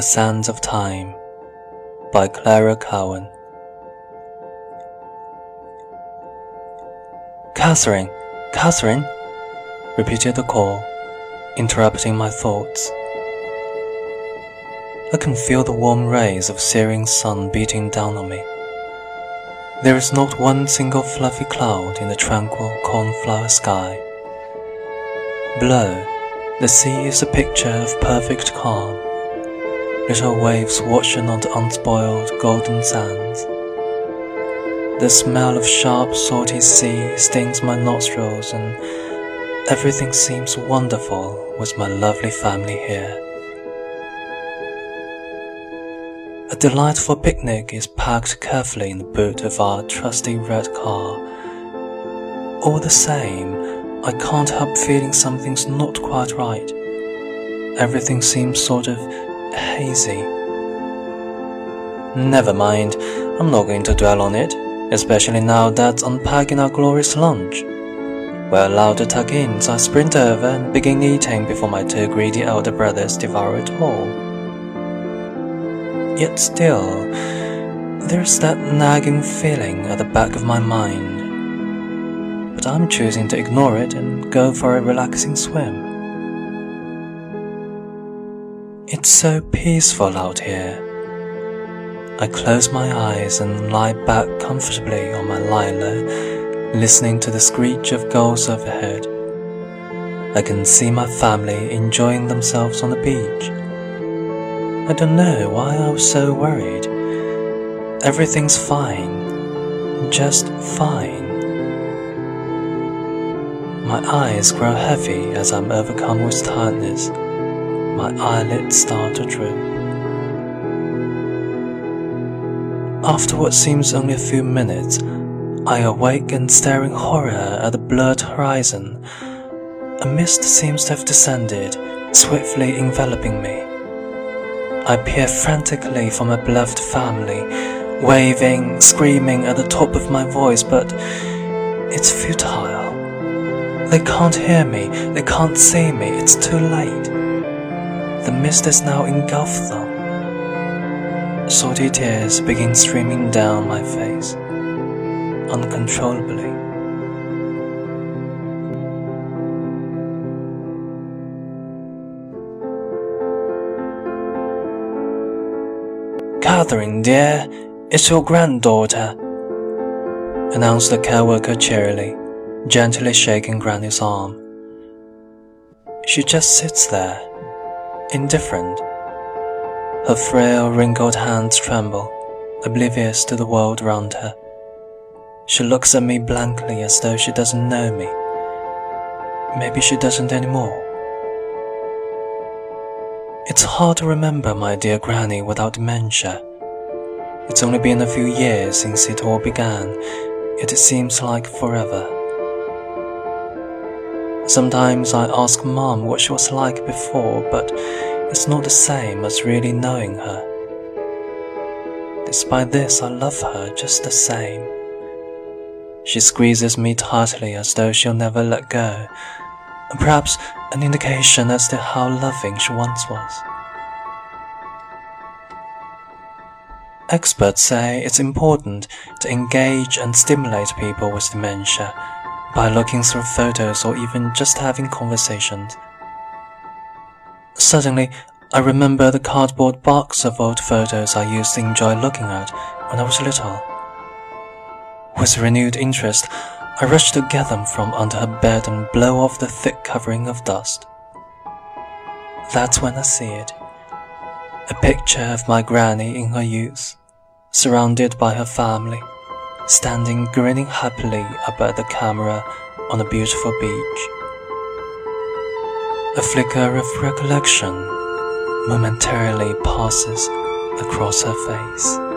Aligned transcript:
The 0.00 0.04
Sands 0.04 0.48
of 0.48 0.62
Time 0.62 1.14
by 2.10 2.26
Clara 2.26 2.74
Cowan. 2.74 3.28
Kathryn, 7.54 8.08
Kathryn, 8.54 9.04
repeated 9.98 10.36
the 10.36 10.42
call, 10.42 10.82
interrupting 11.58 12.16
my 12.16 12.30
thoughts. 12.30 12.90
I 15.12 15.18
can 15.20 15.34
feel 15.34 15.64
the 15.64 15.72
warm 15.72 16.06
rays 16.06 16.48
of 16.48 16.60
searing 16.60 17.04
sun 17.04 17.52
beating 17.52 17.90
down 17.90 18.16
on 18.16 18.30
me. 18.30 18.42
There 19.82 19.98
is 19.98 20.14
not 20.14 20.40
one 20.40 20.66
single 20.66 21.02
fluffy 21.02 21.44
cloud 21.44 21.98
in 21.98 22.08
the 22.08 22.16
tranquil 22.16 22.74
cornflower 22.86 23.48
sky. 23.48 24.00
Below, 25.60 25.92
the 26.58 26.68
sea 26.68 27.04
is 27.04 27.20
a 27.20 27.26
picture 27.26 27.68
of 27.68 28.00
perfect 28.00 28.54
calm, 28.54 29.09
little 30.10 30.34
waves 30.34 30.82
washing 30.82 31.30
on 31.30 31.38
the 31.38 31.56
unspoiled 31.56 32.28
golden 32.42 32.82
sands. 32.82 33.44
The 35.00 35.08
smell 35.08 35.56
of 35.56 35.64
sharp, 35.64 36.16
salty 36.16 36.60
sea 36.60 37.16
stings 37.16 37.62
my 37.62 37.80
nostrils, 37.80 38.52
and 38.52 38.74
everything 39.68 40.12
seems 40.12 40.58
wonderful 40.58 41.54
with 41.60 41.78
my 41.78 41.86
lovely 41.86 42.32
family 42.32 42.76
here. 42.88 43.16
A 46.50 46.56
delightful 46.58 47.14
picnic 47.14 47.72
is 47.72 47.86
packed 47.86 48.40
carefully 48.40 48.90
in 48.90 48.98
the 48.98 49.04
boot 49.04 49.42
of 49.42 49.60
our 49.60 49.84
trusty 49.84 50.36
red 50.36 50.74
car. 50.74 51.20
All 52.64 52.80
the 52.80 52.90
same, 52.90 54.04
I 54.04 54.10
can't 54.10 54.50
help 54.50 54.76
feeling 54.76 55.12
something's 55.12 55.68
not 55.68 56.02
quite 56.02 56.32
right. 56.32 56.68
Everything 57.78 58.20
seems 58.20 58.60
sort 58.60 58.88
of 58.88 59.29
hazy. 59.54 60.22
Never 62.16 62.52
mind, 62.52 62.96
I'm 63.38 63.50
not 63.50 63.66
going 63.66 63.82
to 63.84 63.94
dwell 63.94 64.20
on 64.20 64.34
it, 64.34 64.52
especially 64.92 65.40
now 65.40 65.70
that 65.70 66.02
unpacking 66.02 66.58
our 66.58 66.68
glorious 66.68 67.16
lunch. 67.16 67.62
We're 68.50 68.66
allowed 68.66 68.98
to 68.98 69.06
tuck 69.06 69.30
in, 69.30 69.60
so 69.60 69.74
I 69.74 69.76
sprint 69.76 70.16
over 70.16 70.48
and 70.48 70.72
begin 70.72 71.02
eating 71.02 71.46
before 71.46 71.70
my 71.70 71.84
two 71.84 72.08
greedy 72.08 72.42
elder 72.42 72.72
brothers 72.72 73.16
devour 73.16 73.56
it 73.58 73.70
all. 73.80 74.08
Yet 76.18 76.38
still, 76.38 77.04
there's 78.08 78.40
that 78.40 78.58
nagging 78.58 79.22
feeling 79.22 79.86
at 79.86 79.98
the 79.98 80.04
back 80.04 80.34
of 80.34 80.42
my 80.44 80.58
mind. 80.58 82.56
But 82.56 82.66
I'm 82.66 82.88
choosing 82.88 83.28
to 83.28 83.38
ignore 83.38 83.78
it 83.78 83.94
and 83.94 84.32
go 84.32 84.52
for 84.52 84.76
a 84.76 84.82
relaxing 84.82 85.36
swim. 85.36 85.89
It's 88.92 89.08
so 89.08 89.40
peaceful 89.40 90.18
out 90.18 90.40
here. 90.40 90.74
I 92.18 92.26
close 92.26 92.72
my 92.72 92.92
eyes 92.92 93.38
and 93.38 93.70
lie 93.70 93.92
back 93.92 94.26
comfortably 94.40 95.12
on 95.12 95.28
my 95.28 95.38
lilo, 95.38 96.72
listening 96.74 97.20
to 97.20 97.30
the 97.30 97.38
screech 97.38 97.92
of 97.92 98.10
gulls 98.10 98.48
overhead. 98.48 99.06
I 100.36 100.42
can 100.42 100.64
see 100.64 100.90
my 100.90 101.06
family 101.06 101.70
enjoying 101.70 102.26
themselves 102.26 102.82
on 102.82 102.90
the 102.90 102.96
beach. 102.96 103.50
I 104.90 104.92
don't 104.92 105.14
know 105.14 105.48
why 105.50 105.76
I 105.76 105.90
was 105.90 106.10
so 106.10 106.34
worried. 106.34 106.86
Everything's 108.02 108.58
fine. 108.58 110.10
Just 110.10 110.48
fine. 110.48 111.28
My 113.86 114.04
eyes 114.04 114.50
grow 114.50 114.74
heavy 114.74 115.30
as 115.30 115.52
I'm 115.52 115.70
overcome 115.70 116.24
with 116.24 116.42
tiredness. 116.42 117.08
My 117.96 118.14
eyelids 118.18 118.80
start 118.80 119.16
to 119.16 119.26
droop. 119.26 119.70
After 123.04 123.36
what 123.36 123.54
seems 123.54 123.94
only 123.94 124.14
a 124.14 124.18
few 124.18 124.42
minutes, 124.42 125.02
I 125.66 125.80
awake 125.80 126.32
in 126.32 126.48
horror 126.48 127.30
at 127.30 127.72
the 127.72 127.78
blurred 127.78 128.20
horizon. 128.20 129.04
A 130.02 130.06
mist 130.06 130.42
seems 130.42 130.84
to 130.84 130.94
have 130.94 131.04
descended, 131.04 131.76
swiftly 132.14 132.78
enveloping 132.78 133.42
me. 133.42 133.62
I 134.86 134.96
peer 135.04 135.28
frantically 135.28 136.10
for 136.10 136.24
my 136.24 136.36
beloved 136.36 136.78
family, 136.78 137.42
waving, 138.04 138.80
screaming 138.80 139.44
at 139.46 139.56
the 139.56 139.68
top 139.68 139.94
of 139.94 140.10
my 140.10 140.24
voice, 140.24 140.62
but 140.62 140.92
it's 141.92 142.10
futile. 142.10 142.90
They 143.88 144.00
can't 144.00 144.34
hear 144.34 144.64
me, 144.64 144.88
they 145.12 145.22
can't 145.22 145.58
see 145.58 145.92
me, 145.92 146.08
it's 146.08 146.34
too 146.34 146.58
late. 146.58 147.19
The 148.24 148.32
mist 148.32 148.66
has 148.66 148.82
now 148.82 149.04
engulfed 149.04 149.70
them. 149.70 149.88
Salty 151.48 151.88
tears 151.90 152.40
begin 152.40 152.74
streaming 152.74 153.30
down 153.30 153.66
my 153.66 153.82
face, 153.82 154.34
uncontrollably. 155.50 156.50
Kathryn, 166.40 167.02
dear, 167.02 167.46
it's 167.90 168.08
your 168.10 168.22
granddaughter, 168.22 169.16
announced 170.54 170.90
the 170.90 170.98
care 170.98 171.24
worker 171.24 171.54
cheerily, 171.54 172.14
gently 172.68 173.12
shaking 173.14 173.58
Granny's 173.58 174.00
arm. 174.00 174.36
She 176.06 176.22
just 176.22 176.58
sits 176.58 176.86
there, 176.86 177.20
indifferent. 178.12 178.78
Her 180.06 180.16
frail, 180.16 180.70
wrinkled 180.70 181.14
hands 181.14 181.58
tremble, 181.58 182.10
oblivious 182.64 183.24
to 183.26 183.36
the 183.36 183.46
world 183.46 183.82
around 183.82 184.14
her. 184.14 184.34
She 185.46 185.64
looks 185.64 185.94
at 185.94 186.02
me 186.02 186.18
blankly 186.18 186.82
as 186.82 187.00
though 187.00 187.16
she 187.16 187.32
doesn't 187.32 187.68
know 187.68 187.90
me. 187.96 188.08
Maybe 189.58 189.80
she 189.80 189.96
doesn't 189.96 190.32
anymore. 190.32 190.86
It's 193.46 193.64
hard 193.64 193.96
to 193.98 194.06
remember 194.06 194.54
my 194.54 194.76
dear 194.76 194.98
Granny 194.98 195.42
without 195.42 195.74
dementia. 195.74 196.42
It's 197.48 197.62
only 197.62 197.78
been 197.78 198.02
a 198.02 198.06
few 198.06 198.26
years 198.26 198.80
since 198.80 199.06
it 199.06 199.24
all 199.24 199.40
began, 199.40 199.88
yet 200.58 200.72
it 200.72 200.78
seems 200.78 201.20
like 201.20 201.46
forever. 201.46 202.19
Sometimes 204.50 205.14
I 205.14 205.26
ask 205.26 205.64
Mom 205.64 206.06
what 206.06 206.20
she 206.20 206.32
was 206.32 206.50
like 206.50 206.84
before, 206.84 207.48
but 207.52 207.70
it's 208.32 208.48
not 208.48 208.64
the 208.64 208.68
same 208.68 209.24
as 209.24 209.44
really 209.44 209.70
knowing 209.70 210.16
her. 210.16 210.42
Despite 212.26 212.72
this, 212.72 213.00
I 213.00 213.10
love 213.10 213.40
her 213.40 213.72
just 213.76 214.02
the 214.02 214.10
same. 214.10 214.68
She 216.04 216.18
squeezes 216.18 216.76
me 216.76 216.96
tightly 216.96 217.54
as 217.54 217.74
though 217.74 217.92
she'll 217.92 218.12
never 218.12 218.42
let 218.42 218.68
go, 218.68 219.06
and 219.90 220.00
perhaps 220.00 220.36
an 220.72 220.82
indication 220.82 221.48
as 221.48 221.68
to 221.68 221.76
how 221.76 222.08
loving 222.08 222.58
she 222.58 222.72
once 222.72 223.08
was. 223.08 223.32
Experts 227.08 227.62
say 227.62 228.02
it's 228.04 228.18
important 228.18 228.88
to 229.20 229.30
engage 229.30 229.96
and 229.96 230.16
stimulate 230.16 230.72
people 230.80 231.12
with 231.12 231.30
dementia 231.30 231.94
by 232.54 232.68
looking 232.68 233.02
through 233.02 233.22
photos 233.22 233.84
or 233.84 233.96
even 233.96 234.32
just 234.34 234.58
having 234.58 234.88
conversations. 234.88 235.76
Suddenly, 237.54 238.10
I 238.52 238.58
remember 238.58 239.10
the 239.10 239.20
cardboard 239.20 239.82
box 239.82 240.24
of 240.24 240.40
old 240.40 240.58
photos 240.58 241.14
I 241.14 241.32
used 241.36 241.54
to 241.54 241.60
enjoy 241.60 241.94
looking 242.00 242.24
at 242.24 242.50
when 242.90 242.98
I 242.98 243.04
was 243.04 243.20
little. 243.20 243.62
With 245.18 245.38
renewed 245.38 245.76
interest, 245.76 246.26
I 246.30 246.86
rush 246.86 247.12
to 247.12 247.28
get 247.30 247.48
them 247.48 247.66
from 247.66 247.92
under 247.92 248.16
her 248.16 248.38
bed 248.40 248.66
and 248.66 248.88
blow 248.92 249.18
off 249.18 249.38
the 249.38 249.46
thick 249.46 249.84
covering 249.84 250.26
of 250.28 250.44
dust. 250.44 250.86
That's 252.52 252.80
when 252.80 252.94
I 252.94 253.02
see 253.02 253.26
it. 253.28 253.52
A 254.70 254.74
picture 254.80 255.20
of 255.20 255.46
my 255.46 255.62
granny 255.62 256.18
in 256.20 256.30
her 256.30 256.42
youth, 256.42 256.96
surrounded 257.50 258.18
by 258.18 258.34
her 258.34 258.44
family, 258.44 259.00
standing 259.70 260.24
grinning 260.32 260.66
happily 260.66 261.24
up 261.46 261.60
the 261.76 261.84
camera 261.84 262.42
on 262.90 263.00
a 263.00 263.08
beautiful 263.08 263.52
beach. 263.60 264.00
A 266.16 266.22
flicker 266.22 266.76
of 266.76 266.84
recollection 267.00 267.72
momentarily 268.66 269.54
passes 269.62 270.26
across 270.80 271.22
her 271.22 271.34
face. 271.46 272.09